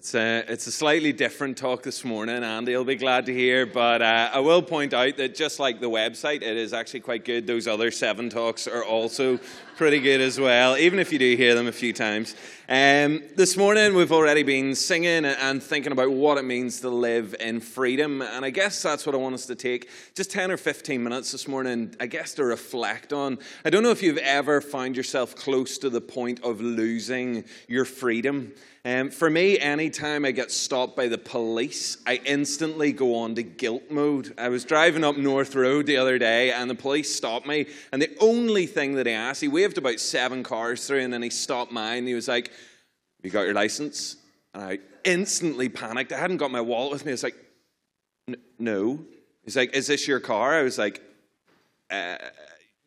It's 0.00 0.14
a, 0.14 0.44
it's 0.48 0.66
a 0.66 0.72
slightly 0.72 1.12
different 1.12 1.58
talk 1.58 1.82
this 1.82 2.06
morning. 2.06 2.42
Andy 2.42 2.74
will 2.74 2.84
be 2.84 2.96
glad 2.96 3.26
to 3.26 3.34
hear. 3.34 3.66
But 3.66 4.00
uh, 4.00 4.30
I 4.32 4.40
will 4.40 4.62
point 4.62 4.94
out 4.94 5.18
that 5.18 5.34
just 5.34 5.58
like 5.58 5.78
the 5.78 5.90
website, 5.90 6.36
it 6.36 6.56
is 6.56 6.72
actually 6.72 7.00
quite 7.00 7.22
good. 7.26 7.46
Those 7.46 7.68
other 7.68 7.90
seven 7.90 8.30
talks 8.30 8.66
are 8.66 8.82
also 8.82 9.38
pretty 9.76 10.00
good 10.00 10.22
as 10.22 10.40
well, 10.40 10.78
even 10.78 10.98
if 11.00 11.12
you 11.12 11.18
do 11.18 11.36
hear 11.36 11.54
them 11.54 11.66
a 11.66 11.72
few 11.72 11.92
times. 11.92 12.34
Um, 12.70 13.24
this 13.34 13.56
morning, 13.56 13.96
we've 13.96 14.12
already 14.12 14.44
been 14.44 14.76
singing 14.76 15.24
and 15.24 15.60
thinking 15.60 15.90
about 15.90 16.12
what 16.12 16.38
it 16.38 16.44
means 16.44 16.82
to 16.82 16.88
live 16.88 17.34
in 17.40 17.58
freedom. 17.58 18.22
And 18.22 18.44
I 18.44 18.50
guess 18.50 18.80
that's 18.80 19.04
what 19.04 19.16
I 19.16 19.18
want 19.18 19.34
us 19.34 19.46
to 19.46 19.56
take 19.56 19.88
just 20.14 20.30
10 20.30 20.52
or 20.52 20.56
15 20.56 21.02
minutes 21.02 21.32
this 21.32 21.48
morning, 21.48 21.96
I 21.98 22.06
guess, 22.06 22.32
to 22.34 22.44
reflect 22.44 23.12
on. 23.12 23.40
I 23.64 23.70
don't 23.70 23.82
know 23.82 23.90
if 23.90 24.04
you've 24.04 24.18
ever 24.18 24.60
found 24.60 24.96
yourself 24.96 25.34
close 25.34 25.78
to 25.78 25.90
the 25.90 26.00
point 26.00 26.44
of 26.44 26.60
losing 26.60 27.42
your 27.66 27.84
freedom. 27.84 28.52
Um, 28.82 29.10
for 29.10 29.28
me, 29.28 29.58
anytime 29.58 30.24
I 30.24 30.30
get 30.30 30.50
stopped 30.50 30.96
by 30.96 31.08
the 31.08 31.18
police, 31.18 31.98
I 32.06 32.18
instantly 32.24 32.92
go 32.92 33.16
on 33.16 33.34
to 33.34 33.42
guilt 33.42 33.90
mode. 33.90 34.32
I 34.38 34.48
was 34.48 34.64
driving 34.64 35.04
up 35.04 35.18
North 35.18 35.54
Road 35.54 35.84
the 35.84 35.98
other 35.98 36.18
day, 36.18 36.50
and 36.50 36.70
the 36.70 36.74
police 36.74 37.14
stopped 37.14 37.46
me. 37.46 37.66
And 37.92 38.00
the 38.00 38.16
only 38.20 38.64
thing 38.64 38.94
that 38.94 39.06
he 39.06 39.12
asked, 39.12 39.42
he 39.42 39.48
waved 39.48 39.76
about 39.76 40.00
seven 40.00 40.42
cars 40.42 40.86
through, 40.86 41.00
and 41.00 41.12
then 41.12 41.20
he 41.20 41.28
stopped 41.28 41.70
mine. 41.70 42.06
He 42.06 42.14
was 42.14 42.26
like, 42.26 42.50
"You 43.22 43.30
got 43.30 43.42
your 43.42 43.54
license?" 43.54 44.16
And 44.54 44.62
I 44.62 44.78
instantly 45.04 45.68
panicked. 45.68 46.12
I 46.12 46.18
hadn't 46.18 46.38
got 46.38 46.50
my 46.50 46.60
wallet 46.60 46.92
with 46.92 47.06
me. 47.06 47.12
It's 47.12 47.22
like, 47.22 47.36
"No." 48.58 49.04
He's 49.44 49.56
like, 49.56 49.74
"Is 49.74 49.86
this 49.86 50.06
your 50.06 50.20
car?" 50.20 50.54
I 50.54 50.62
was 50.62 50.78
like, 50.78 51.02
uh, 51.90 52.16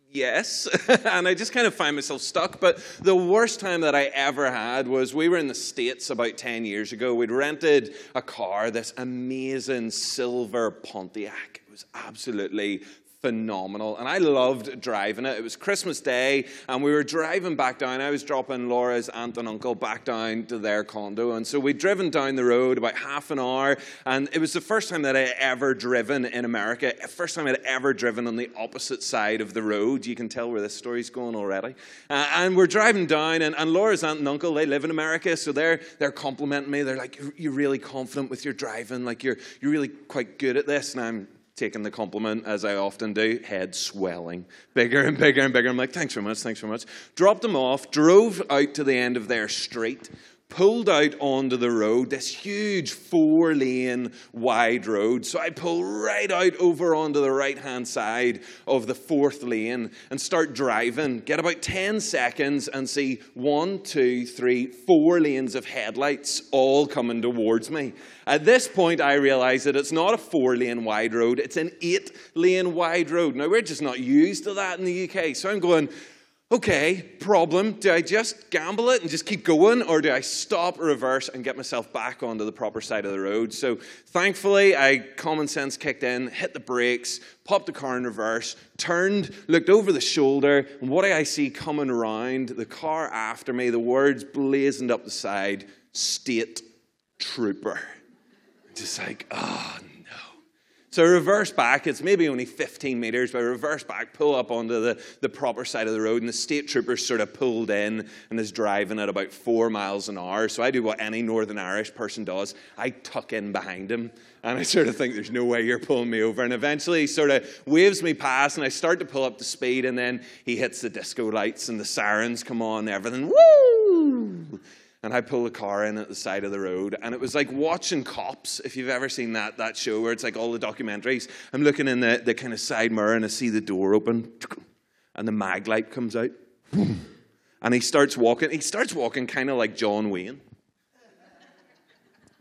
yes. 0.10 0.68
and 1.06 1.28
I 1.28 1.34
just 1.34 1.52
kind 1.52 1.68
of 1.68 1.74
find 1.74 1.96
myself 1.96 2.22
stuck. 2.22 2.60
But 2.60 2.78
the 3.02 3.16
worst 3.16 3.60
time 3.60 3.82
that 3.82 3.96
I 3.96 4.06
ever 4.06 4.50
had 4.50 4.88
was 4.88 5.14
we 5.14 5.30
were 5.30 5.38
in 5.38 5.48
the 5.48 5.56
States 5.56 6.10
about 6.10 6.38
10 6.38 6.66
years 6.66 6.94
ago. 6.94 7.14
We'd 7.14 7.32
rented 7.32 7.96
a 8.16 8.22
car, 8.22 8.72
this 8.72 8.94
amazing 8.98 9.92
silver 9.92 10.72
Pontiac. 10.72 11.62
It 11.68 11.72
was 11.72 11.86
absolutely 11.94 12.84
phenomenal. 13.24 13.98
And 13.98 14.08
I 14.08 14.18
loved 14.18 14.82
driving 14.82 15.26
it. 15.26 15.38
It 15.38 15.44
was 15.44 15.56
Christmas 15.56 16.02
Day, 16.02 16.44
and 16.68 16.84
we 16.84 16.92
were 16.92 17.06
driving 17.06 17.56
back 17.56 17.80
down. 17.80 18.02
I 18.02 18.10
was 18.10 18.22
dropping 18.22 18.68
Laura's 18.68 19.08
aunt 19.08 19.38
and 19.38 19.48
uncle 19.48 19.76
back 19.76 20.04
down 20.04 20.46
to 20.48 20.60
their 20.60 20.84
condo. 20.84 21.32
And 21.32 21.48
so 21.48 21.58
we'd 21.58 21.78
driven 21.78 22.10
down 22.10 22.36
the 22.36 22.44
road 22.44 22.78
about 22.78 22.98
half 22.98 23.32
an 23.32 23.40
hour, 23.40 23.78
and 24.06 24.28
it 24.34 24.40
was 24.40 24.52
the 24.52 24.60
first 24.60 24.90
time 24.90 25.04
that 25.04 25.16
I 25.16 25.32
ever 25.40 25.74
driven 25.74 26.26
in 26.26 26.44
America. 26.44 26.92
First 27.08 27.36
time 27.36 27.48
I'd 27.48 27.62
ever 27.64 27.94
driven 27.94 28.28
on 28.28 28.36
the 28.36 28.52
opposite 28.58 29.02
side 29.02 29.40
of 29.40 29.54
the 29.54 29.64
road. 29.64 30.06
You 30.06 30.16
can 30.16 30.28
tell 30.28 30.52
where 30.52 30.60
this 30.60 30.76
story's 30.76 31.10
going 31.10 31.34
already. 31.34 31.76
Uh, 32.10 32.28
and 32.36 32.58
we're 32.58 32.68
driving 32.68 33.06
down, 33.06 33.42
and, 33.42 33.56
and, 33.56 33.72
Laura's 33.72 34.04
aunt 34.04 34.20
and 34.20 34.28
uncle, 34.28 34.54
they 34.54 34.66
live 34.66 34.84
in 34.84 34.92
America, 34.92 35.38
so 35.38 35.54
they're, 35.54 35.80
they're 35.98 36.12
complimenting 36.12 36.70
me. 36.70 36.84
They're 36.84 36.98
like, 36.98 37.22
you're, 37.38 37.54
really 37.54 37.80
confident 37.80 38.30
with 38.30 38.44
your 38.44 38.54
driving, 38.54 39.06
like 39.06 39.24
you're, 39.24 39.38
you're 39.62 39.72
really 39.72 39.88
quite 39.88 40.38
good 40.38 40.58
at 40.58 40.68
this. 40.68 40.94
And 40.94 41.02
I'm 41.02 41.28
taking 41.56 41.84
the 41.84 41.92
compliment 41.92 42.46
as 42.46 42.66
I 42.66 42.76
often 42.76 43.14
do, 43.14 43.40
head 43.46 43.76
swelling, 43.76 44.46
bigger 44.74 45.06
and 45.06 45.18
bigger 45.18 45.42
and 45.42 45.54
bigger. 45.54 45.70
I'm 45.70 45.78
like, 45.78 45.94
thanks 45.94 46.14
very 46.14 46.26
much, 46.26 46.40
thanks 46.40 46.60
very 46.60 46.72
much. 46.72 46.86
Dropped 47.16 47.42
them 47.42 47.56
off, 47.56 47.92
drove 47.92 48.42
out 48.50 48.74
to 48.74 48.84
the 48.84 48.98
end 48.98 49.18
of 49.18 49.28
their 49.28 49.48
street, 49.48 50.10
pulled 50.54 50.88
out 50.88 51.16
onto 51.20 51.58
the 51.58 51.72
road, 51.72 52.12
this 52.12 52.28
huge 52.28 52.92
four 52.92 53.56
lane 53.56 54.12
wide 54.34 54.86
road. 54.86 55.26
So 55.26 55.40
I 55.40 55.50
pull 55.50 55.84
right 55.84 56.32
out 56.32 56.56
over 56.58 56.94
onto 56.94 57.20
the 57.20 57.32
right 57.32 57.58
hand 57.58 57.88
side 57.88 58.42
of 58.68 58.86
the 58.86 58.94
fourth 58.94 59.42
lane 59.42 59.90
and 60.12 60.22
start 60.22 60.54
driving. 60.54 61.22
Get 61.22 61.40
about 61.40 61.64
10 61.64 62.00
seconds 62.00 62.68
and 62.68 62.88
see 62.88 63.22
one, 63.34 63.82
two, 63.82 64.28
three, 64.28 64.68
four 64.68 65.20
lanes 65.20 65.56
of 65.56 65.66
headlights 65.66 66.44
all 66.52 66.86
coming 66.86 67.24
towards 67.24 67.72
me. 67.72 67.94
At 68.28 68.46
this 68.46 68.68
point, 68.68 69.02
I 69.02 69.16
realize 69.16 69.64
that 69.64 69.76
it's 69.76 69.92
not 69.92 70.14
a 70.14 70.20
four 70.20 70.56
lane 70.56 70.86
wide 70.86 71.16
road, 71.16 71.40
it's 71.40 71.58
an 71.58 71.72
eight 71.82 72.12
lane 72.36 72.76
wide 72.76 73.10
road. 73.10 73.36
Now, 73.36 73.50
we're 73.50 73.64
just 73.64 73.82
not 73.82 74.00
used 74.00 74.44
to 74.44 74.54
that 74.54 74.78
in 74.78 74.86
the 74.86 75.10
UK. 75.10 75.36
So 75.36 75.50
I'm 75.50 75.60
going, 75.60 75.90
okay, 76.54 77.02
problem. 77.20 77.72
Do 77.74 77.92
I 77.92 78.02
just 78.02 78.52
gamble 78.52 78.92
it 78.92 79.02
and 79.02 79.10
just 79.10 79.26
keep 79.26 79.44
going, 79.44 79.82
or 79.82 80.02
do 80.02 80.12
I 80.12 80.22
stop, 80.22 80.80
reverse, 80.80 81.28
and 81.28 81.44
get 81.44 81.58
myself 81.58 81.92
back 81.92 82.22
onto 82.22 82.46
the 82.46 82.52
proper 82.52 82.80
side 82.80 83.06
of 83.06 83.12
the 83.12 83.20
road? 83.20 83.52
So 83.52 83.76
thankfully, 84.08 84.78
I 84.78 85.00
common 85.18 85.48
sense 85.48 85.78
kicked 85.78 86.04
in, 86.04 86.28
hit 86.28 86.54
the 86.54 86.60
brakes, 86.60 87.20
popped 87.44 87.66
the 87.66 87.72
car 87.72 87.98
in 87.98 88.04
reverse, 88.04 88.56
turned, 88.78 89.34
looked 89.48 89.70
over 89.70 89.92
the 89.92 90.02
shoulder, 90.02 90.68
and 90.80 90.90
what 90.90 91.06
do 91.06 91.12
I 91.12 91.24
see 91.24 91.50
coming 91.50 91.90
around? 91.90 92.50
The 92.50 92.66
car 92.66 93.08
after 93.12 93.52
me, 93.52 93.72
the 93.72 93.80
words 93.80 94.24
blazoned 94.24 94.92
up 94.92 95.06
the 95.06 95.12
side, 95.12 95.66
state 95.92 96.62
trooper. 97.18 97.82
Just 98.76 99.00
like, 99.00 99.26
oh 99.32 99.78
so 100.94 101.04
reverse 101.04 101.50
back, 101.50 101.88
it's 101.88 102.04
maybe 102.04 102.30
only 102.30 102.46
15 102.46 103.00
meters, 103.00 103.32
but 103.32 103.40
reverse 103.40 103.84
back, 103.84 104.14
pull 104.14 104.36
up 104.36 104.52
onto 104.52 104.80
the, 104.80 105.04
the 105.22 105.28
proper 105.28 105.66
side 105.66 105.88
of 105.88 105.94
the 105.94 106.00
road, 106.00 106.22
and 106.22 106.30
the 106.30 106.34
state 106.34 106.68
trooper 106.68 106.96
sort 106.98 107.20
of 107.20 107.34
pulled 107.34 107.72
in 107.72 108.08
and 108.30 108.40
is 108.40 108.52
driving 108.52 109.00
at 109.00 109.10
about 109.10 109.32
four 109.32 109.72
miles 109.72 110.08
an 110.08 110.20
hour. 110.20 110.48
So 110.48 110.62
I 110.62 110.70
do 110.70 110.84
what 110.84 111.02
any 111.02 111.24
Northern 111.24 111.58
Irish 111.58 111.96
person 111.96 112.24
does 112.26 112.54
I 112.78 112.92
tuck 112.92 113.34
in 113.34 113.52
behind 113.52 113.92
him. 113.92 114.12
And 114.44 114.60
I 114.60 114.62
sort 114.62 114.88
of 114.88 114.96
think, 114.96 115.16
there's 115.16 115.32
no 115.32 115.46
way 115.46 115.64
you're 115.64 115.80
pulling 115.80 116.12
me 116.12 116.22
over. 116.22 116.44
And 116.44 116.54
eventually 116.54 117.02
he 117.02 117.08
sort 117.08 117.32
of 117.32 117.50
waves 117.66 118.04
me 118.04 118.14
past, 118.14 118.58
and 118.58 118.64
I 118.64 118.70
start 118.70 119.00
to 119.00 119.06
pull 119.06 119.24
up 119.24 119.40
the 119.40 119.44
speed, 119.44 119.86
and 119.86 119.98
then 119.98 120.22
he 120.46 120.58
hits 120.58 120.82
the 120.82 120.92
disco 120.92 121.28
lights, 121.28 121.70
and 121.70 121.80
the 121.80 121.86
sirens 121.86 122.44
come 122.44 122.62
on, 122.62 122.82
and 122.82 122.90
everything. 122.90 123.26
Woo! 123.30 123.73
And 125.04 125.14
I 125.14 125.20
pull 125.20 125.44
the 125.44 125.52
car 125.52 125.86
in 125.86 125.98
at 125.98 126.08
the 126.08 126.16
side 126.16 126.46
of 126.46 126.52
the 126.52 126.60
road. 126.60 126.96
And 127.02 127.14
it 127.14 127.20
was 127.20 127.36
like 127.36 127.52
watching 127.52 128.06
Cops, 128.06 128.62
if 128.62 128.78
you've 128.78 128.90
ever 128.90 129.10
seen 129.10 129.34
that, 129.34 129.58
that 129.58 129.76
show 129.76 130.00
where 130.02 130.14
it's 130.14 130.24
like 130.24 130.38
all 130.38 130.54
the 130.54 130.60
documentaries. 130.60 131.30
I'm 131.52 131.62
looking 131.62 131.90
in 131.90 132.00
the, 132.00 132.22
the 132.24 132.34
kind 132.34 132.54
of 132.54 132.60
side 132.62 132.94
mirror 132.94 133.14
and 133.14 133.26
I 133.26 133.28
see 133.28 133.50
the 133.50 133.62
door 133.62 133.94
open 133.94 134.32
and 135.14 135.28
the 135.28 135.34
mag 135.34 135.68
light 135.68 135.92
comes 135.92 136.16
out. 136.16 136.32
And 136.72 137.74
he 137.74 137.82
starts 137.82 138.18
walking. 138.18 138.50
He 138.50 138.60
starts 138.60 138.94
walking 138.94 139.28
kind 139.28 139.50
of 139.50 139.58
like 139.58 139.76
John 139.76 140.10
Wayne. 140.10 140.42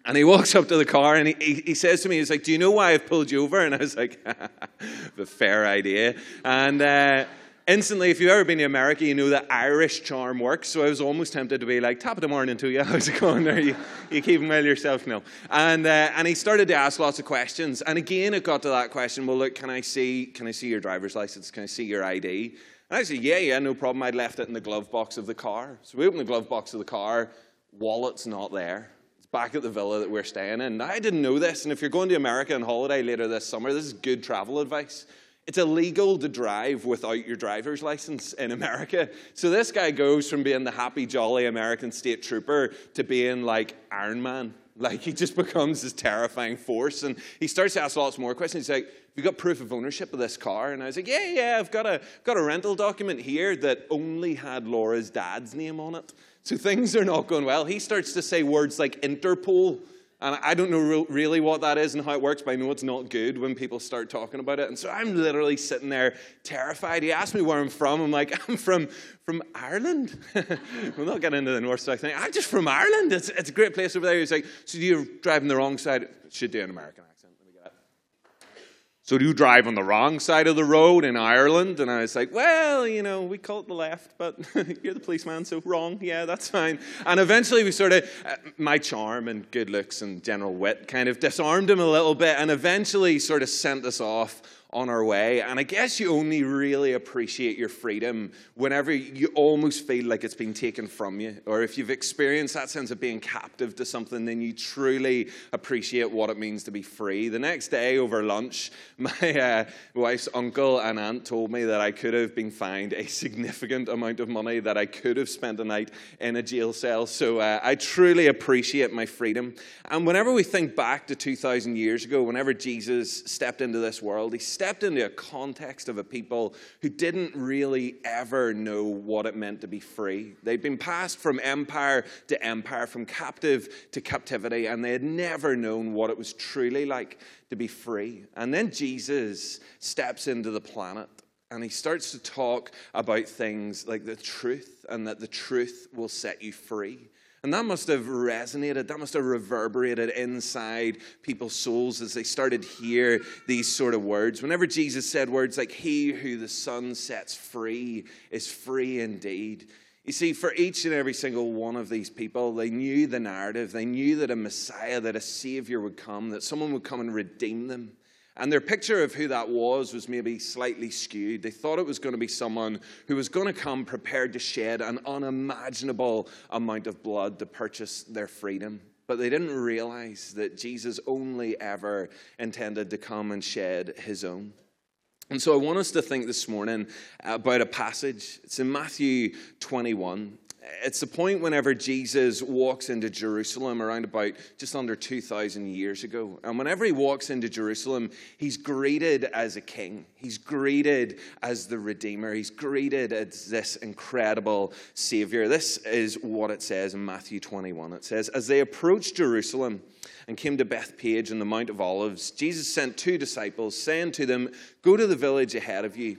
And 0.05 0.17
he 0.17 0.25
walks 0.25 0.55
up 0.55 0.67
to 0.69 0.77
the 0.77 0.85
car 0.85 1.15
and 1.17 1.29
he, 1.29 1.37
he, 1.41 1.55
he, 1.67 1.75
says 1.75 2.03
to 2.03 2.09
me, 2.09 2.19
he's 2.19 2.31
like, 2.31 2.43
do 2.43 2.51
you 2.51 2.59
know 2.59 2.73
why 2.73 2.93
I've 2.93 3.07
pulled 3.07 3.31
you 3.31 3.43
over? 3.45 3.65
And 3.65 3.73
I 3.73 3.79
was 3.79 3.97
like, 3.97 4.23
the 5.17 5.27
fair 5.27 5.67
idea. 5.67 6.15
And... 6.45 6.81
Uh, 6.81 7.25
instantly, 7.67 8.11
if 8.11 8.21
you've 8.21 8.31
ever 8.31 8.45
been 8.45 8.59
to 8.59 8.65
America, 8.65 9.05
you 9.05 9.15
know 9.15 9.29
that 9.31 9.47
Irish 9.51 10.03
charm 10.03 10.39
works. 10.41 10.69
So 10.69 10.85
I 10.85 10.89
was 10.89 11.01
almost 11.01 11.33
tempted 11.33 11.61
to 11.61 11.67
be 11.67 11.81
like, 11.81 12.01
top 12.01 12.17
of 12.17 12.21
the 12.21 12.29
morning 12.29 12.57
to 12.59 12.69
you. 12.69 12.83
How's 12.85 13.09
it 13.09 13.21
going 13.21 13.45
there? 13.45 13.61
You, 13.61 13.77
you 14.11 14.23
keeping 14.23 14.49
well 14.49 14.65
yourself? 14.65 15.07
No. 15.07 15.23
And, 15.51 15.87
uh, 15.87 16.11
and 16.17 16.27
he 16.27 16.35
started 16.35 16.69
to 16.69 16.75
ask 16.75 16.99
lots 16.99 17.19
of 17.19 17.25
questions. 17.25 17.83
And 17.83 17.99
again, 17.99 18.35
it 18.35 18.45
got 18.45 18.63
to 18.63 18.69
that 18.69 18.91
question, 18.91 19.27
well, 19.27 19.37
look, 19.37 19.55
can 19.55 19.71
I 19.71 19.81
see, 19.81 20.27
can 20.27 20.47
I 20.47 20.51
see 20.51 20.69
your 20.69 20.81
driver's 20.81 21.15
license? 21.15 21.51
Can 21.51 21.63
I 21.63 21.67
see 21.67 21.85
your 21.85 22.05
ID? 22.05 22.55
And 22.91 22.99
I 22.99 23.03
said, 23.05 23.19
yeah, 23.19 23.39
yeah, 23.39 23.59
no 23.59 23.75
problem. 23.75 24.03
I'd 24.03 24.15
left 24.15 24.39
it 24.39 24.49
in 24.49 24.55
the 24.55 24.61
glove 24.61 24.91
box 24.91 25.17
of 25.17 25.27
the 25.27 25.35
car. 25.35 25.79
So 25.83 25.99
we 25.99 26.07
open 26.07 26.19
the 26.19 26.25
glove 26.25 26.49
box 26.49 26.75
of 26.75 26.79
the 26.79 26.85
car. 26.85 27.31
Wallet's 27.79 28.27
not 28.27 28.53
there. 28.53 28.91
It's 29.17 29.27
back 29.27 29.55
at 29.55 29.63
the 29.63 29.71
villa 29.71 30.01
that 30.01 30.11
we're 30.11 30.25
staying 30.25 30.61
in. 30.61 30.77
Now, 30.77 30.87
I 30.87 30.99
didn't 30.99 31.23
know 31.23 31.39
this. 31.39 31.65
And 31.65 31.73
if 31.73 31.81
you're 31.81 31.91
going 31.91 32.09
to 32.11 32.17
America 32.17 32.55
on 32.55 32.63
holiday 32.63 33.03
later 33.03 33.29
this 33.29 33.47
summer, 33.47 33.73
this 33.73 33.87
is 33.87 33.93
good 33.95 34.23
travel 34.23 34.61
advice. 34.61 35.07
It's 35.47 35.59
illegal 35.59 36.19
to 36.19 36.29
drive 36.29 36.85
without 36.85 37.27
your 37.27 37.37
driver's 37.37 37.83
license 37.83 38.33
in 38.35 38.53
America. 38.53 39.09
So 39.35 39.51
this 39.51 39.73
guy 39.73 39.91
goes 39.91 40.31
from 40.31 40.45
being 40.45 40.63
the 40.63 40.71
happy, 40.71 41.05
jolly 41.05 41.47
American 41.47 41.91
state 41.91 42.23
trooper 42.23 42.73
to 42.95 43.03
being 43.03 43.43
like 43.43 43.75
Iron 43.91 44.23
Man. 44.23 44.55
Like 44.77 45.01
he 45.01 45.13
just 45.13 45.35
becomes 45.45 45.83
this 45.83 45.93
terrifying 45.93 46.57
force. 46.57 47.03
And 47.03 47.17
he 47.41 47.49
starts 47.49 47.75
to 47.75 47.83
ask 47.83 47.97
lots 47.97 48.19
more 48.19 48.37
questions. 48.37 48.69
He's 48.69 48.75
like, 48.75 48.87
Have 48.87 49.17
you 49.17 49.23
got 49.25 49.37
proof 49.37 49.61
of 49.61 49.73
ownership 49.73 50.13
of 50.13 50.21
this 50.21 50.37
car? 50.37 50.73
And 50.73 50.83
I 50.83 50.87
was 50.87 50.97
like, 50.97 51.09
Yeah, 51.09 51.27
yeah, 51.33 51.57
I've 51.59 51.73
got 51.73 51.87
a, 51.87 52.01
got 52.23 52.37
a 52.37 52.43
rental 52.43 52.77
document 52.77 53.21
here 53.21 53.57
that 53.57 53.87
only 53.91 54.35
had 54.35 54.69
Laura's 54.69 55.11
dad's 55.11 55.57
name 55.57 55.81
on 55.81 55.97
it. 55.97 56.13
So 56.45 56.57
things 56.57 56.95
are 56.95 57.05
not 57.05 57.27
going 57.27 57.45
well. 57.45 57.65
He 57.65 57.81
starts 57.81 58.13
to 58.13 58.23
say 58.23 58.45
words 58.45 58.79
like 58.79 59.01
Interpol 59.03 59.81
and 60.23 60.39
I 60.41 60.55
don't 60.55 60.71
know 60.71 61.05
really 61.09 61.41
what 61.41 61.61
that 61.63 61.79
is 61.79 61.95
and 61.95 62.05
how 62.05 62.13
it 62.13 62.23
works, 62.23 62.43
but 62.43 62.53
I 62.53 62.57
know 62.57 62.71
it's 62.71 62.85
not 62.85 63.11
good 63.11 63.37
when 63.37 63.57
people 63.57 63.81
start 63.81 64.09
talking 64.09 64.39
about 64.39 64.61
it. 64.61 64.69
And 64.69 64.79
so 64.79 64.89
I'm 64.89 65.17
literally 65.17 65.57
sitting 65.57 65.89
there 65.89 66.15
terrified. 66.45 67.03
He 67.03 67.11
asked 67.11 67.35
me 67.35 67.43
where 67.43 67.59
I'm 67.59 67.69
from. 67.69 68.01
I'm 68.01 68.13
like, 68.13 68.49
I'm 68.49 68.57
from, 68.57 68.89
from 69.25 69.43
Ireland. 69.55 70.17
we'll 70.97 71.07
not 71.07 71.21
get 71.21 71.35
into 71.35 71.51
the 71.51 71.61
north 71.61 71.81
side 71.81 71.99
thing. 71.99 72.15
I'm 72.17 72.33
just 72.33 72.49
from 72.49 72.69
Ireland. 72.69 73.13
It's, 73.13 73.31
it's 73.31 73.51
a 73.51 73.53
great 73.53 73.75
place 73.75 73.97
over 73.97 74.07
there. 74.07 74.19
He's 74.19 74.31
like, 74.31 74.47
so 74.65 74.79
you're 74.79 75.07
driving 75.23 75.49
the 75.49 75.57
wrong 75.57 75.77
side? 75.77 76.09
Should 76.31 76.53
do 76.53 76.63
an 76.63 76.71
American 76.71 77.03
so 79.05 79.19
do 79.19 79.25
you 79.25 79.35
drive 79.35 79.67
on 79.67 79.75
the 79.75 79.83
wrong 79.83 80.21
side 80.21 80.47
of 80.47 80.55
the 80.55 80.65
road 80.65 81.05
in 81.05 81.17
Ireland? 81.17 81.81
And 81.81 81.91
I 81.91 82.03
was 82.03 82.15
like, 82.15 82.33
well, 82.33 82.87
you 82.87 83.03
know, 83.03 83.23
we 83.23 83.37
call 83.37 83.59
it 83.59 83.67
the 83.67 83.75
left, 83.75 84.13
but 84.17 84.39
you're 84.83 84.95
the 84.95 85.01
policeman, 85.01 85.45
so 85.45 85.61
wrong. 85.65 85.99
Yeah, 86.01 86.25
that's 86.25 86.49
fine. 86.49 86.79
And 87.05 87.19
eventually 87.19 87.65
we 87.65 87.73
sort 87.73 87.93
of, 87.93 88.09
uh, 88.25 88.37
my 88.59 88.79
charm 88.79 89.27
and 89.27 89.51
good 89.51 89.71
looks 89.71 90.03
and 90.03 90.23
general 90.23 90.55
wit 90.55 90.87
kind 90.87 91.09
of 91.09 91.19
disarmed 91.19 91.69
him 91.69 91.81
a 91.81 91.87
little 91.87 92.15
bit 92.15 92.37
and 92.39 92.49
eventually 92.49 93.19
sort 93.19 93.43
of 93.43 93.49
sent 93.49 93.85
us 93.85 94.01
off 94.01 94.41
on 94.73 94.89
our 94.89 95.05
way. 95.05 95.43
And 95.43 95.59
I 95.61 95.65
guess 95.65 96.01
you 96.01 96.13
only 96.13 96.43
really 96.45 96.95
appreciate 96.95 97.59
your 97.59 97.69
freedom 97.69 98.33
whenever 98.55 98.91
you 98.91 99.31
almost 99.35 99.87
feel 99.87 100.07
like 100.07 100.25
it's 100.25 100.35
been 100.35 100.55
taken 100.55 100.87
from 100.87 101.21
you. 101.21 101.37
Or 101.45 101.63
if 101.63 101.77
you've 101.77 101.91
experienced 101.91 102.55
that 102.55 102.71
sense 102.71 102.91
of 102.91 102.99
being 102.99 103.21
captive 103.21 103.77
to 103.77 103.85
something, 103.85 104.25
then 104.25 104.41
you 104.41 104.55
truly 104.55 105.29
appreciate 105.53 106.11
what 106.11 106.31
it 106.31 106.39
means 106.39 106.65
to 106.65 106.71
be 106.71 106.81
free. 106.81 107.29
The 107.29 107.39
next 107.39 107.69
day 107.69 107.99
over 107.99 108.23
lunch, 108.23 108.73
my 108.99 109.11
uh, 109.39 109.65
wife's 109.95 110.29
uncle 110.33 110.81
and 110.81 110.99
aunt 110.99 111.27
told 111.27 111.51
me 111.51 111.65
that 111.65 111.81
I 111.81 111.91
could 111.91 112.15
have 112.15 112.35
been 112.35 112.51
fined 112.51 112.95
a 112.95 113.07
significant 113.07 113.89
amount 113.89 114.21
of 114.21 114.29
money, 114.29 114.61
that 114.61 114.79
I 114.79 114.87
could 114.87 115.19
have 115.19 115.29
spent 115.29 115.61
a 115.61 115.65
night 115.65 115.91
in 116.21 116.37
a 116.37 116.43
jail 116.43 116.73
cell. 116.73 117.07
So 117.07 117.41
uh, 117.41 117.61
I 117.63 117.75
truly 117.75 118.29
appreciate 118.29 118.93
my 118.93 119.05
freedom. 119.05 119.55
And 119.91 120.07
whenever 120.07 120.33
we 120.33 120.43
think 120.43 120.75
back 120.75 121.07
to 121.09 121.15
2,000 121.15 121.77
years 121.77 122.07
ago, 122.07 122.23
whenever 122.23 122.55
Jesus 122.55 123.25
stepped 123.27 123.61
into 123.61 123.79
this 123.79 124.01
world, 124.01 124.33
he 124.33 124.39
stepped 124.63 124.85
into 124.85 125.05
a 125.05 125.09
context 125.09 125.89
of 125.89 125.99
a 125.99 126.05
people 126.05 126.55
who 126.83 126.89
didn't 126.89 127.35
really 127.35 127.97
ever 128.05 128.55
know 128.55 128.85
what 128.85 129.27
it 129.27 129.35
meant 129.35 129.61
to 129.61 129.67
be 129.67 129.81
free. 129.81 130.37
They'd 130.45 130.63
been 130.63 130.79
passed 130.79 131.19
from 131.19 131.41
empire 131.43 132.05
to 132.29 132.41
empire, 132.41 132.87
from 132.87 133.05
captive 133.05 133.89
to 133.91 134.01
captivity, 134.01 134.67
and 134.67 134.85
they 134.85 134.93
had 134.93 135.03
never 135.03 135.57
known 135.57 135.95
what 135.95 136.11
it 136.11 136.17
was 136.17 136.33
truly 136.35 136.87
like 136.87 137.19
to 137.51 137.57
be 137.57 137.67
free. 137.67 138.23
And 138.37 138.55
then 138.55 138.71
Jesus 138.71 139.59
steps 139.81 140.29
into 140.29 140.53
the 140.53 140.61
planet 140.61 141.09
and 141.51 141.65
he 141.65 141.69
starts 141.69 142.13
to 142.13 142.21
talk 142.21 142.71
about 142.95 143.27
things 143.27 143.89
like 143.89 144.05
the 144.05 144.15
truth 144.15 144.87
and 144.89 145.09
that 145.09 145.19
the 145.19 145.27
truth 145.27 145.89
will 145.93 146.09
set 146.09 146.41
you 146.41 146.53
free. 146.53 147.11
And 147.45 147.53
that 147.55 147.65
must 147.65 147.89
have 147.89 148.05
resonated, 148.05 148.87
that 148.87 149.01
must 149.01 149.15
have 149.15 149.25
reverberated 149.25 150.11
inside 150.11 150.99
people's 151.23 151.55
souls 151.55 152.01
as 152.01 152.15
they 152.15 152.23
started 152.23 152.63
to 152.63 152.69
hear 152.69 153.21
these 153.49 153.67
sort 153.67 153.95
of 153.95 154.05
words. 154.05 154.43
Whenever 154.43 154.65
Jesus 154.65 155.11
said 155.11 155.29
words 155.29 155.59
like, 155.59 155.73
He 155.73 156.13
who 156.13 156.39
the 156.39 156.49
Son 156.49 156.95
sets 156.95 157.35
free 157.35 158.05
is 158.31 158.51
free 158.51 159.01
indeed. 159.01 159.69
You 160.05 160.13
see, 160.13 160.33
for 160.33 160.55
each 160.55 160.85
and 160.85 160.95
every 160.95 161.15
single 161.15 161.53
one 161.53 161.75
of 161.75 161.89
these 161.89 162.11
people, 162.11 162.55
they 162.55 162.71
knew 162.71 163.09
the 163.09 163.21
narrative. 163.21 163.73
They 163.73 163.85
knew 163.87 164.17
that 164.17 164.31
a 164.31 164.37
Messiah, 164.37 165.01
that 165.01 165.17
a 165.17 165.21
Savior 165.21 165.81
would 165.81 165.97
come, 165.97 166.31
that 166.31 166.45
someone 166.45 166.73
would 166.73 166.85
come 166.85 167.01
and 167.01 167.13
redeem 167.13 167.67
them. 167.67 167.93
And 168.37 168.51
their 168.51 168.61
picture 168.63 169.03
of 169.03 169.13
who 169.13 169.29
that 169.29 169.49
was 169.49 169.93
was 169.93 170.09
maybe 170.09 170.39
slightly 170.39 170.91
skewed. 170.91 171.43
They 171.43 171.51
thought 171.51 171.79
it 171.79 171.87
was 171.87 171.99
going 171.99 172.15
to 172.15 172.19
be 172.19 172.29
someone 172.29 172.81
who 173.07 173.17
was 173.17 173.29
going 173.29 173.47
to 173.47 173.53
come 173.53 173.85
prepared 173.85 174.33
to 174.33 174.39
shed 174.39 174.81
an 174.81 175.01
unimaginable 175.05 176.29
amount 176.51 176.87
of 176.87 177.03
blood 177.03 177.39
to 177.41 177.47
purchase 177.47 178.05
their 178.05 178.29
freedom. 178.29 178.81
But 179.07 179.19
they 179.19 179.29
didn't 179.29 179.55
realize 179.55 180.33
that 180.35 180.57
Jesus 180.57 180.99
only 181.07 181.61
ever 181.61 182.09
intended 182.39 182.89
to 182.91 182.99
come 182.99 183.33
and 183.33 183.45
shed 183.45 183.95
his 183.99 184.25
own. 184.25 184.55
And 185.29 185.41
so 185.41 185.55
I 185.55 185.57
want 185.57 185.79
us 185.79 185.91
to 185.93 186.03
think 186.03 186.27
this 186.27 186.49
morning 186.49 186.87
about 187.25 187.61
a 187.61 187.67
passage. 187.67 188.41
It's 188.45 188.59
in 188.59 188.71
Matthew 188.71 189.35
21. 189.61 190.39
It's 190.85 191.01
the 191.01 191.09
point 191.09 191.41
whenever 191.41 191.75
Jesus 191.75 192.41
walks 192.41 192.89
into 192.89 193.11
Jerusalem 193.11 193.83
around 193.83 194.05
about 194.05 194.33
just 194.59 194.77
under 194.77 194.95
2,000 194.95 195.67
years 195.67 196.05
ago. 196.05 196.39
And 196.45 196.57
whenever 196.57 196.85
he 196.85 196.93
walks 196.93 197.31
into 197.31 197.49
Jerusalem, 197.49 198.11
he's 198.39 198.57
greeted 198.57 199.25
as 199.25 199.57
a 199.57 199.61
king. 199.61 200.07
He's 200.15 200.39
greeted 200.39 201.19
as 201.43 201.67
the 201.67 201.81
Redeemer. 201.81 202.33
He's 202.33 202.51
greeted 202.51 203.13
as 203.13 203.47
this 203.47 203.75
incredible 203.77 204.73
Savior. 204.95 205.49
This 205.49 205.79
is 205.79 206.15
what 206.23 206.53
it 206.53 206.63
says 206.63 206.95
in 206.95 207.05
Matthew 207.05 207.41
21. 207.41 207.93
It 207.95 208.05
says, 208.05 208.29
As 208.29 208.47
they 208.47 208.61
approached 208.61 209.17
Jerusalem 209.17 209.83
and 210.29 210.37
came 210.37 210.57
to 210.59 210.65
Bethphage 210.65 211.33
on 211.33 211.41
the 211.41 211.45
Mount 211.45 211.71
of 211.71 211.81
Olives, 211.81 212.31
Jesus 212.31 212.73
sent 212.73 212.97
two 212.97 213.19
disciples, 213.19 213.77
saying 213.77 214.13
to 214.13 214.27
them, 214.27 214.49
Go 214.83 214.97
to 214.97 215.09
the 215.09 215.17
village 215.17 215.57
ahead 215.57 215.85
of 215.85 215.97
you 215.97 216.19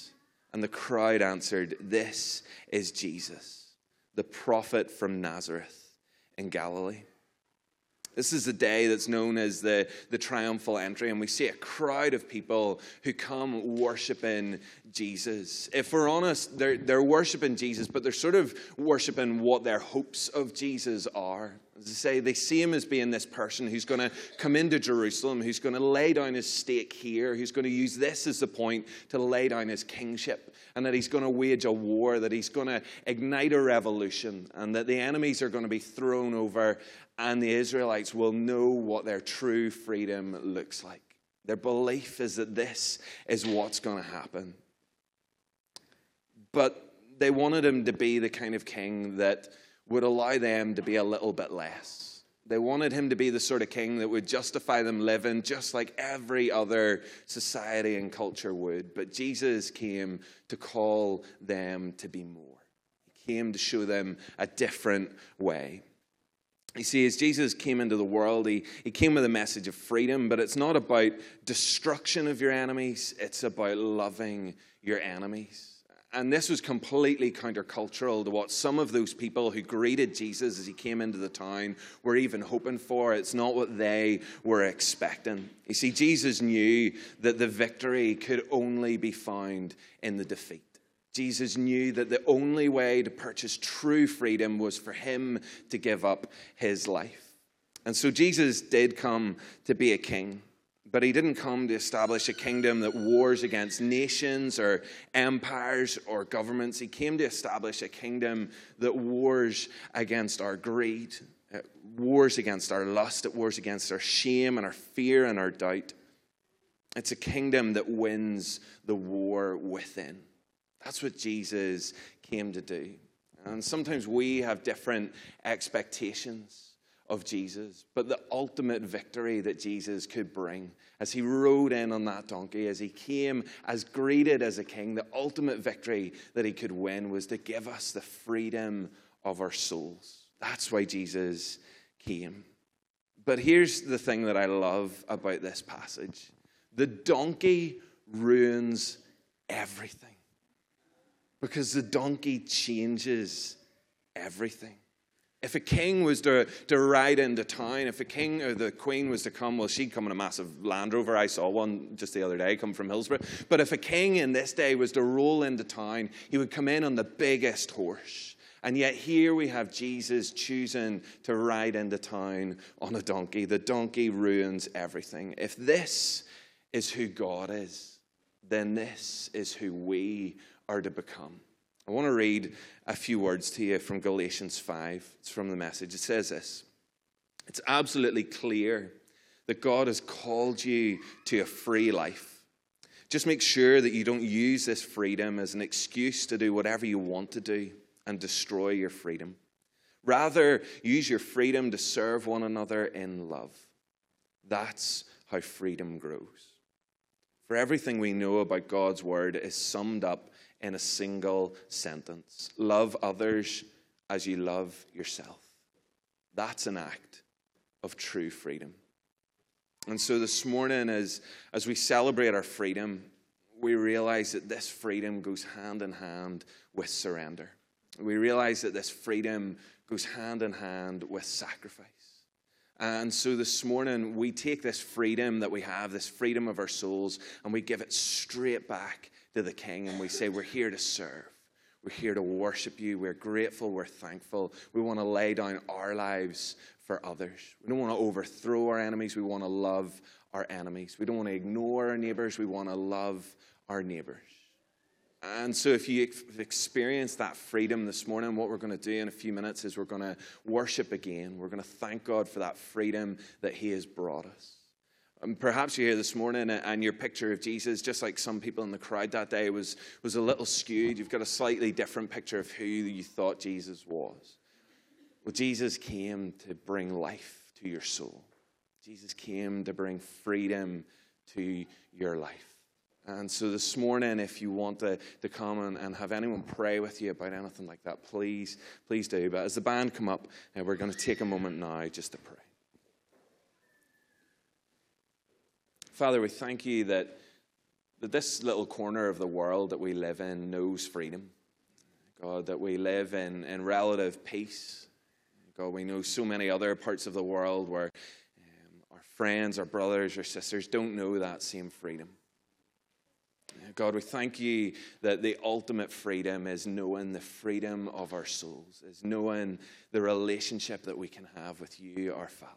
And 0.53 0.61
the 0.61 0.67
crowd 0.67 1.21
answered, 1.21 1.75
This 1.79 2.43
is 2.67 2.91
Jesus, 2.91 3.67
the 4.15 4.23
prophet 4.23 4.91
from 4.91 5.21
Nazareth 5.21 5.95
in 6.37 6.49
Galilee. 6.49 7.03
This 8.15 8.33
is 8.33 8.43
the 8.43 8.53
day 8.53 8.87
that's 8.87 9.07
known 9.07 9.37
as 9.37 9.61
the, 9.61 9.87
the 10.09 10.17
triumphal 10.17 10.77
entry, 10.77 11.09
and 11.09 11.19
we 11.19 11.27
see 11.27 11.47
a 11.47 11.53
crowd 11.53 12.13
of 12.13 12.27
people 12.27 12.81
who 13.03 13.13
come 13.13 13.77
worshiping 13.77 14.59
Jesus. 14.91 15.69
If 15.73 15.93
we're 15.93 16.09
honest, 16.09 16.57
they're, 16.57 16.77
they're 16.77 17.01
worshiping 17.01 17.55
Jesus, 17.55 17.87
but 17.87 18.03
they're 18.03 18.11
sort 18.11 18.35
of 18.35 18.53
worshiping 18.77 19.39
what 19.39 19.63
their 19.63 19.79
hopes 19.79 20.27
of 20.27 20.53
Jesus 20.53 21.07
are. 21.15 21.53
As 21.81 21.87
I 21.87 21.93
say, 21.93 22.19
they 22.19 22.35
see 22.35 22.61
him 22.61 22.75
as 22.75 22.85
being 22.85 23.09
this 23.09 23.25
person 23.25 23.65
who's 23.65 23.85
going 23.85 24.01
to 24.01 24.11
come 24.37 24.55
into 24.55 24.77
Jerusalem, 24.77 25.41
who's 25.41 25.59
going 25.59 25.73
to 25.73 25.83
lay 25.83 26.13
down 26.13 26.35
his 26.35 26.51
stake 26.51 26.93
here, 26.93 27.35
who's 27.35 27.51
going 27.51 27.63
to 27.63 27.69
use 27.69 27.97
this 27.97 28.27
as 28.27 28.39
the 28.39 28.47
point 28.47 28.87
to 29.09 29.17
lay 29.17 29.47
down 29.47 29.67
his 29.67 29.83
kingship, 29.83 30.53
and 30.75 30.85
that 30.85 30.93
he's 30.93 31.07
going 31.07 31.23
to 31.23 31.29
wage 31.29 31.65
a 31.65 31.71
war, 31.71 32.19
that 32.19 32.31
he's 32.31 32.49
going 32.49 32.67
to 32.67 32.83
ignite 33.07 33.51
a 33.53 33.59
revolution, 33.59 34.47
and 34.53 34.75
that 34.75 34.85
the 34.85 34.99
enemies 34.99 35.41
are 35.41 35.49
going 35.49 35.63
to 35.63 35.69
be 35.69 35.79
thrown 35.79 36.35
over, 36.35 36.77
and 37.17 37.41
the 37.41 37.51
Israelites 37.51 38.13
will 38.13 38.31
know 38.31 38.67
what 38.67 39.03
their 39.03 39.21
true 39.21 39.71
freedom 39.71 40.37
looks 40.43 40.83
like. 40.83 41.01
Their 41.45 41.55
belief 41.55 42.19
is 42.19 42.35
that 42.35 42.53
this 42.53 42.99
is 43.27 43.45
what's 43.45 43.79
going 43.79 44.03
to 44.03 44.09
happen. 44.09 44.53
But 46.51 46.93
they 47.17 47.31
wanted 47.31 47.65
him 47.65 47.85
to 47.85 47.93
be 47.93 48.19
the 48.19 48.29
kind 48.29 48.53
of 48.53 48.65
king 48.65 49.17
that 49.17 49.47
would 49.91 50.03
allow 50.03 50.37
them 50.37 50.75
to 50.75 50.81
be 50.81 50.95
a 50.95 51.03
little 51.03 51.33
bit 51.33 51.51
less. 51.51 52.23
They 52.47 52.57
wanted 52.57 52.91
him 52.91 53.09
to 53.11 53.15
be 53.15 53.29
the 53.29 53.39
sort 53.39 53.61
of 53.61 53.69
king 53.69 53.99
that 53.99 54.09
would 54.09 54.27
justify 54.27 54.81
them 54.81 54.99
living 54.99 55.41
just 55.41 55.73
like 55.73 55.93
every 55.97 56.51
other 56.51 57.03
society 57.25 57.95
and 57.95 58.11
culture 58.11 58.53
would. 58.53 58.93
But 58.93 59.13
Jesus 59.13 59.71
came 59.71 60.19
to 60.49 60.57
call 60.57 61.23
them 61.39 61.93
to 61.93 62.09
be 62.09 62.23
more. 62.23 62.57
He 63.05 63.33
came 63.33 63.53
to 63.53 63.59
show 63.59 63.85
them 63.85 64.17
a 64.37 64.47
different 64.47 65.11
way. 65.39 65.83
You 66.75 66.83
see, 66.83 67.05
as 67.05 67.17
Jesus 67.17 67.53
came 67.53 67.81
into 67.81 67.97
the 67.97 68.03
world, 68.03 68.47
he, 68.47 68.65
he 68.83 68.91
came 68.91 69.13
with 69.13 69.25
a 69.25 69.29
message 69.29 69.67
of 69.67 69.75
freedom, 69.75 70.29
but 70.29 70.39
it's 70.39 70.55
not 70.55 70.75
about 70.75 71.11
destruction 71.45 72.27
of 72.27 72.39
your 72.39 72.51
enemies, 72.51 73.13
it's 73.19 73.43
about 73.43 73.77
loving 73.77 74.55
your 74.81 74.99
enemies. 74.99 75.70
And 76.13 76.31
this 76.31 76.49
was 76.49 76.59
completely 76.59 77.31
countercultural 77.31 78.25
to 78.25 78.31
what 78.31 78.51
some 78.51 78.79
of 78.79 78.91
those 78.91 79.13
people 79.13 79.49
who 79.49 79.61
greeted 79.61 80.13
Jesus 80.13 80.59
as 80.59 80.67
he 80.67 80.73
came 80.73 80.99
into 80.99 81.17
the 81.17 81.29
town 81.29 81.77
were 82.03 82.17
even 82.17 82.41
hoping 82.41 82.77
for. 82.77 83.13
It's 83.13 83.33
not 83.33 83.55
what 83.55 83.77
they 83.77 84.19
were 84.43 84.65
expecting. 84.65 85.49
You 85.67 85.73
see, 85.73 85.91
Jesus 85.91 86.41
knew 86.41 86.91
that 87.21 87.39
the 87.39 87.47
victory 87.47 88.15
could 88.15 88.43
only 88.51 88.97
be 88.97 89.13
found 89.13 89.75
in 90.03 90.17
the 90.17 90.25
defeat. 90.25 90.63
Jesus 91.13 91.55
knew 91.55 91.93
that 91.93 92.09
the 92.09 92.23
only 92.25 92.67
way 92.67 93.03
to 93.03 93.09
purchase 93.09 93.57
true 93.57 94.05
freedom 94.05 94.59
was 94.59 94.77
for 94.77 94.93
him 94.93 95.39
to 95.69 95.77
give 95.77 96.03
up 96.03 96.27
his 96.55 96.89
life. 96.89 97.33
And 97.85 97.95
so 97.95 98.11
Jesus 98.11 98.61
did 98.61 98.97
come 98.97 99.37
to 99.65 99.75
be 99.75 99.93
a 99.93 99.97
king. 99.97 100.41
But 100.91 101.03
he 101.03 101.13
didn't 101.13 101.35
come 101.35 101.67
to 101.69 101.73
establish 101.73 102.27
a 102.27 102.33
kingdom 102.33 102.81
that 102.81 102.93
wars 102.93 103.43
against 103.43 103.79
nations 103.79 104.59
or 104.59 104.83
empires 105.13 105.97
or 106.05 106.25
governments. 106.25 106.79
He 106.79 106.87
came 106.87 107.17
to 107.17 107.23
establish 107.23 107.81
a 107.81 107.87
kingdom 107.87 108.49
that 108.79 108.95
wars 108.95 109.69
against 109.93 110.41
our 110.41 110.57
greed, 110.57 111.13
it 111.51 111.65
wars 111.97 112.37
against 112.37 112.71
our 112.71 112.85
lust, 112.85 113.25
it 113.25 113.33
wars 113.33 113.57
against 113.57 113.91
our 113.91 113.99
shame 113.99 114.57
and 114.57 114.65
our 114.65 114.73
fear 114.73 115.25
and 115.25 115.39
our 115.39 115.51
doubt. 115.51 115.93
It's 116.97 117.13
a 117.13 117.15
kingdom 117.15 117.73
that 117.73 117.89
wins 117.89 118.59
the 118.85 118.95
war 118.95 119.55
within. 119.55 120.19
That's 120.83 121.01
what 121.01 121.17
Jesus 121.17 121.93
came 122.21 122.51
to 122.51 122.61
do. 122.61 122.95
And 123.45 123.63
sometimes 123.63 124.07
we 124.07 124.41
have 124.41 124.63
different 124.63 125.13
expectations 125.45 126.70
of 127.11 127.25
Jesus, 127.25 127.83
but 127.93 128.07
the 128.07 128.19
ultimate 128.31 128.81
victory 128.81 129.41
that 129.41 129.59
Jesus 129.59 130.07
could 130.07 130.33
bring 130.33 130.71
as 131.01 131.11
he 131.11 131.21
rode 131.21 131.73
in 131.73 131.91
on 131.91 132.05
that 132.05 132.29
donkey, 132.29 132.69
as 132.69 132.79
he 132.79 132.87
came 132.87 133.43
as 133.65 133.83
greeted 133.83 134.41
as 134.41 134.59
a 134.59 134.63
king, 134.63 134.95
the 134.95 135.05
ultimate 135.13 135.59
victory 135.59 136.13
that 136.35 136.45
he 136.45 136.53
could 136.53 136.71
win 136.71 137.09
was 137.09 137.27
to 137.27 137.37
give 137.37 137.67
us 137.67 137.91
the 137.91 137.99
freedom 137.99 138.89
of 139.25 139.41
our 139.41 139.51
souls. 139.51 140.23
That's 140.39 140.71
why 140.71 140.85
Jesus 140.85 141.59
came. 141.99 142.45
But 143.25 143.39
here's 143.39 143.81
the 143.81 143.99
thing 143.99 144.23
that 144.23 144.37
I 144.37 144.45
love 144.45 145.03
about 145.09 145.41
this 145.41 145.61
passage 145.61 146.31
the 146.73 146.87
donkey 146.87 147.79
ruins 148.09 148.99
everything 149.49 150.15
because 151.41 151.73
the 151.73 151.81
donkey 151.81 152.39
changes 152.39 153.57
everything. 154.15 154.75
If 155.41 155.55
a 155.55 155.59
king 155.59 156.03
was 156.03 156.21
to, 156.21 156.45
to 156.67 156.79
ride 156.79 157.17
into 157.17 157.43
town, 157.43 157.87
if 157.87 157.99
a 157.99 158.05
king 158.05 158.43
or 158.43 158.53
the 158.53 158.71
queen 158.71 159.09
was 159.09 159.23
to 159.23 159.31
come, 159.31 159.57
well, 159.57 159.67
she'd 159.67 159.91
come 159.91 160.05
in 160.05 160.11
a 160.11 160.15
massive 160.15 160.63
Land 160.63 160.93
Rover. 160.93 161.17
I 161.17 161.25
saw 161.25 161.49
one 161.49 161.95
just 161.95 162.13
the 162.13 162.21
other 162.21 162.37
day 162.37 162.55
come 162.55 162.73
from 162.73 162.89
Hillsborough. 162.89 163.25
But 163.49 163.59
if 163.59 163.71
a 163.71 163.77
king 163.77 164.17
in 164.17 164.33
this 164.33 164.53
day 164.53 164.75
was 164.75 164.91
to 164.91 165.01
roll 165.01 165.41
into 165.41 165.63
town, 165.63 166.11
he 166.29 166.37
would 166.37 166.51
come 166.51 166.67
in 166.67 166.83
on 166.83 166.93
the 166.93 167.03
biggest 167.03 167.71
horse. 167.71 168.35
And 168.63 168.77
yet 168.77 168.93
here 168.93 169.33
we 169.33 169.47
have 169.47 169.73
Jesus 169.73 170.31
choosing 170.31 171.01
to 171.23 171.35
ride 171.35 171.75
into 171.75 171.97
town 171.97 172.59
on 172.79 172.95
a 172.95 173.01
donkey. 173.01 173.45
The 173.45 173.57
donkey 173.57 174.11
ruins 174.11 174.69
everything. 174.75 175.33
If 175.39 175.55
this 175.55 176.25
is 176.71 176.91
who 176.91 177.07
God 177.07 177.49
is, 177.49 177.97
then 178.47 178.75
this 178.75 179.31
is 179.33 179.53
who 179.53 179.73
we 179.73 180.37
are 180.69 180.81
to 180.81 180.91
become. 180.91 181.39
I 181.91 181.93
want 181.93 182.07
to 182.07 182.13
read 182.13 182.55
a 182.87 182.95
few 182.95 183.19
words 183.19 183.51
to 183.51 183.65
you 183.65 183.77
from 183.77 183.99
Galatians 183.99 184.57
5. 184.57 185.05
It's 185.19 185.29
from 185.29 185.49
the 185.49 185.57
message. 185.57 185.93
It 185.93 185.97
says 185.99 186.29
this 186.29 186.63
It's 187.47 187.59
absolutely 187.67 188.23
clear 188.23 188.93
that 189.47 189.59
God 189.59 189.87
has 189.87 189.99
called 189.99 190.63
you 190.63 190.99
to 191.25 191.41
a 191.41 191.45
free 191.45 191.91
life. 191.91 192.45
Just 193.09 193.27
make 193.27 193.41
sure 193.41 193.81
that 193.81 193.91
you 193.91 194.05
don't 194.05 194.21
use 194.21 194.65
this 194.65 194.81
freedom 194.81 195.37
as 195.37 195.53
an 195.53 195.61
excuse 195.61 196.25
to 196.27 196.37
do 196.37 196.53
whatever 196.53 196.85
you 196.85 196.97
want 196.97 197.29
to 197.31 197.41
do 197.41 197.71
and 198.07 198.21
destroy 198.21 198.69
your 198.69 198.89
freedom. 198.89 199.35
Rather, 200.05 200.63
use 200.83 201.09
your 201.09 201.19
freedom 201.19 201.71
to 201.71 201.77
serve 201.77 202.25
one 202.25 202.43
another 202.43 202.85
in 202.85 203.27
love. 203.27 203.53
That's 204.47 205.03
how 205.27 205.41
freedom 205.41 205.99
grows. 205.99 206.53
For 207.49 207.57
everything 207.57 207.99
we 207.99 208.13
know 208.13 208.37
about 208.37 208.69
God's 208.69 209.03
word 209.03 209.35
is 209.35 209.55
summed 209.55 210.05
up 210.05 210.29
in 210.61 210.75
a 210.75 210.79
single 210.79 211.55
sentence 211.69 212.51
Love 212.57 212.95
others 213.01 213.63
as 214.09 214.27
you 214.27 214.37
love 214.37 214.85
yourself. 214.93 215.39
That's 216.35 216.67
an 216.67 216.77
act 216.77 217.23
of 217.83 217.95
true 217.95 218.29
freedom. 218.29 218.73
And 219.87 219.99
so 219.99 220.19
this 220.19 220.45
morning, 220.45 220.89
as, 220.89 221.21
as 221.53 221.65
we 221.65 221.75
celebrate 221.75 222.35
our 222.35 222.43
freedom, 222.43 223.03
we 223.59 223.75
realize 223.75 224.31
that 224.33 224.47
this 224.47 224.69
freedom 224.69 225.21
goes 225.21 225.43
hand 225.43 225.81
in 225.81 225.91
hand 225.91 226.45
with 226.75 226.89
surrender. 226.89 227.49
We 227.99 228.15
realize 228.15 228.61
that 228.61 228.73
this 228.73 228.89
freedom 228.89 229.57
goes 229.87 230.05
hand 230.05 230.41
in 230.41 230.53
hand 230.53 231.03
with 231.03 231.25
sacrifice. 231.25 231.87
And 232.81 233.13
so 233.13 233.35
this 233.35 233.63
morning, 233.63 234.15
we 234.15 234.31
take 234.31 234.63
this 234.63 234.81
freedom 234.81 235.39
that 235.41 235.51
we 235.51 235.61
have, 235.61 235.91
this 235.91 236.09
freedom 236.09 236.47
of 236.47 236.57
our 236.57 236.67
souls, 236.67 237.19
and 237.43 237.53
we 237.53 237.61
give 237.61 237.79
it 237.79 237.93
straight 237.93 238.67
back 238.67 239.11
to 239.35 239.43
the 239.43 239.53
King 239.53 239.87
and 239.87 239.99
we 239.99 240.07
say, 240.07 240.29
We're 240.29 240.41
here 240.41 240.71
to 240.71 240.79
serve. 240.79 241.29
We're 241.83 241.93
here 241.93 242.15
to 242.15 242.23
worship 242.23 242.79
you. 242.79 242.97
We're 242.97 243.13
grateful. 243.13 243.71
We're 243.71 243.85
thankful. 243.85 244.53
We 244.73 244.81
want 244.81 244.99
to 244.99 245.03
lay 245.03 245.35
down 245.35 245.61
our 245.69 245.93
lives 245.93 246.55
for 246.87 247.05
others. 247.05 247.39
We 247.61 247.69
don't 247.69 247.79
want 247.79 247.93
to 247.93 248.03
overthrow 248.03 248.67
our 248.69 248.79
enemies. 248.79 249.15
We 249.15 249.21
want 249.21 249.43
to 249.43 249.47
love 249.47 250.01
our 250.33 250.47
enemies. 250.49 250.97
We 250.99 251.05
don't 251.05 251.17
want 251.17 251.29
to 251.29 251.35
ignore 251.35 251.89
our 251.89 251.97
neighbors. 251.97 252.39
We 252.39 252.45
want 252.45 252.67
to 252.69 252.75
love 252.75 253.25
our 253.69 253.83
neighbors. 253.83 254.17
And 255.23 255.55
so, 255.55 255.69
if 255.69 255.87
you've 255.87 256.39
experienced 256.39 257.19
that 257.19 257.37
freedom 257.37 257.85
this 257.85 258.07
morning, 258.07 258.35
what 258.35 258.49
we're 258.49 258.57
going 258.57 258.75
to 258.75 258.83
do 258.83 258.99
in 258.99 259.07
a 259.07 259.11
few 259.11 259.31
minutes 259.31 259.63
is 259.63 259.77
we're 259.77 259.83
going 259.83 260.01
to 260.01 260.17
worship 260.45 260.91
again. 260.91 261.37
We're 261.37 261.47
going 261.47 261.61
to 261.61 261.67
thank 261.67 262.03
God 262.03 262.27
for 262.27 262.39
that 262.39 262.57
freedom 262.57 263.17
that 263.41 263.53
He 263.53 263.69
has 263.69 263.85
brought 263.85 264.25
us. 264.25 264.55
And 265.21 265.39
perhaps 265.39 265.77
you're 265.77 265.89
here 265.89 265.95
this 265.95 266.15
morning 266.15 266.49
and 266.49 266.83
your 266.83 266.93
picture 266.93 267.31
of 267.31 267.39
Jesus, 267.39 267.83
just 267.83 268.01
like 268.01 268.17
some 268.17 268.39
people 268.39 268.63
in 268.63 268.71
the 268.71 268.79
crowd 268.79 269.11
that 269.11 269.29
day, 269.29 269.51
was, 269.51 269.75
was 270.01 270.15
a 270.15 270.21
little 270.21 270.45
skewed. 270.45 270.97
You've 270.97 271.09
got 271.09 271.21
a 271.21 271.25
slightly 271.27 271.71
different 271.71 272.09
picture 272.09 272.39
of 272.39 272.49
who 272.49 272.65
you 272.65 273.03
thought 273.03 273.39
Jesus 273.39 273.85
was. 273.85 274.37
Well, 275.23 275.33
Jesus 275.33 275.77
came 275.77 276.33
to 276.47 276.55
bring 276.55 276.95
life 276.95 277.43
to 277.61 277.69
your 277.69 277.81
soul, 277.81 278.23
Jesus 278.83 279.13
came 279.13 279.63
to 279.65 279.73
bring 279.73 279.99
freedom 279.99 280.83
to 281.35 281.65
your 281.93 282.17
life. 282.17 282.50
And 283.07 283.29
so 283.29 283.49
this 283.49 283.75
morning, 283.75 284.19
if 284.19 284.41
you 284.41 284.51
want 284.51 284.79
to, 284.79 284.99
to 285.21 285.29
come 285.29 285.59
and, 285.59 285.77
and 285.77 285.95
have 285.95 286.11
anyone 286.11 286.43
pray 286.43 286.79
with 286.79 287.01
you 287.01 287.11
about 287.11 287.33
anything 287.33 287.65
like 287.65 287.81
that, 287.83 288.03
please, 288.03 288.57
please 288.87 289.07
do. 289.07 289.29
But 289.29 289.43
as 289.45 289.55
the 289.55 289.61
band 289.61 289.93
come 289.93 290.07
up, 290.07 290.27
uh, 290.57 290.63
we're 290.63 290.75
going 290.75 290.91
to 290.91 290.97
take 290.97 291.21
a 291.21 291.25
moment 291.25 291.57
now 291.57 291.87
just 291.87 292.11
to 292.11 292.19
pray. 292.19 292.35
Father, 295.93 296.21
we 296.21 296.29
thank 296.29 296.65
you 296.65 296.83
that, 296.85 297.17
that 298.01 298.11
this 298.11 298.43
little 298.43 298.67
corner 298.67 299.07
of 299.07 299.17
the 299.17 299.27
world 299.27 299.71
that 299.71 299.79
we 299.79 299.93
live 299.93 300.21
in 300.21 300.51
knows 300.51 300.87
freedom. 300.87 301.31
God, 302.21 302.45
that 302.45 302.59
we 302.59 302.77
live 302.77 303.15
in, 303.15 303.43
in 303.45 303.63
relative 303.63 304.23
peace. 304.23 304.87
God, 305.57 305.69
we 305.69 305.83
know 305.83 306.03
so 306.03 306.23
many 306.23 306.51
other 306.51 306.75
parts 306.75 307.07
of 307.07 307.13
the 307.13 307.23
world 307.23 307.67
where 307.67 307.89
um, 308.37 308.83
our 308.91 309.01
friends, 309.15 309.57
our 309.57 309.65
brothers, 309.65 310.15
our 310.19 310.23
sisters 310.23 310.67
don't 310.67 310.95
know 310.95 311.17
that 311.17 311.41
same 311.41 311.71
freedom. 311.71 312.09
God, 313.75 313.95
we 313.95 314.01
thank 314.01 314.39
you 314.39 314.73
that 315.01 315.21
the 315.21 315.37
ultimate 315.43 315.91
freedom 315.91 316.47
is 316.47 316.67
knowing 316.67 317.13
the 317.13 317.19
freedom 317.19 317.87
of 317.89 318.13
our 318.13 318.25
souls, 318.25 318.83
is 318.87 319.03
knowing 319.03 319.59
the 319.91 320.01
relationship 320.01 320.83
that 320.83 320.97
we 320.97 321.07
can 321.07 321.27
have 321.35 321.59
with 321.59 321.79
you, 321.79 322.13
our 322.13 322.27
Father. 322.27 322.55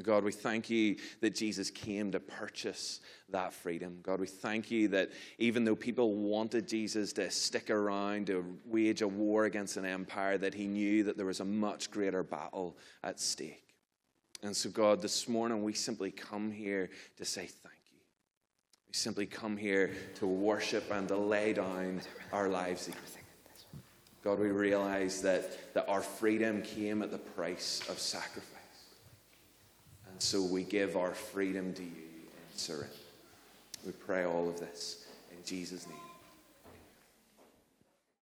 God, 0.00 0.24
we 0.24 0.32
thank 0.32 0.70
you 0.70 0.96
that 1.20 1.34
Jesus 1.34 1.70
came 1.70 2.12
to 2.12 2.20
purchase 2.20 3.00
that 3.28 3.52
freedom. 3.52 3.98
God, 4.02 4.20
we 4.20 4.26
thank 4.26 4.70
you 4.70 4.88
that 4.88 5.10
even 5.38 5.64
though 5.64 5.76
people 5.76 6.14
wanted 6.14 6.66
Jesus 6.66 7.12
to 7.14 7.30
stick 7.30 7.68
around 7.68 8.28
to 8.28 8.58
wage 8.64 9.02
a 9.02 9.08
war 9.08 9.44
against 9.44 9.76
an 9.76 9.84
empire, 9.84 10.38
that 10.38 10.54
he 10.54 10.66
knew 10.66 11.04
that 11.04 11.18
there 11.18 11.26
was 11.26 11.40
a 11.40 11.44
much 11.44 11.90
greater 11.90 12.22
battle 12.22 12.78
at 13.04 13.20
stake. 13.20 13.74
And 14.42 14.56
so, 14.56 14.70
God, 14.70 15.02
this 15.02 15.28
morning 15.28 15.62
we 15.62 15.74
simply 15.74 16.10
come 16.10 16.50
here 16.50 16.88
to 17.18 17.24
say 17.26 17.46
thank. 17.46 17.81
We 18.92 18.96
simply 18.96 19.24
come 19.24 19.56
here 19.56 19.90
to 20.16 20.26
worship 20.26 20.90
and 20.90 21.08
to 21.08 21.16
lay 21.16 21.54
down 21.54 22.02
our 22.30 22.50
lives. 22.50 22.90
God, 24.22 24.38
we 24.38 24.50
realize 24.50 25.22
that, 25.22 25.72
that 25.72 25.88
our 25.88 26.02
freedom 26.02 26.60
came 26.60 27.00
at 27.00 27.10
the 27.10 27.16
price 27.16 27.80
of 27.88 27.98
sacrifice. 27.98 28.50
And 30.10 30.20
so 30.20 30.42
we 30.42 30.62
give 30.64 30.98
our 30.98 31.14
freedom 31.14 31.72
to 31.72 31.82
you 31.82 31.88
in 31.88 32.58
surrender. 32.58 32.92
We 33.86 33.92
pray 33.92 34.24
all 34.24 34.46
of 34.46 34.60
this 34.60 35.06
in 35.30 35.38
Jesus' 35.42 35.86
name. 35.86 36.11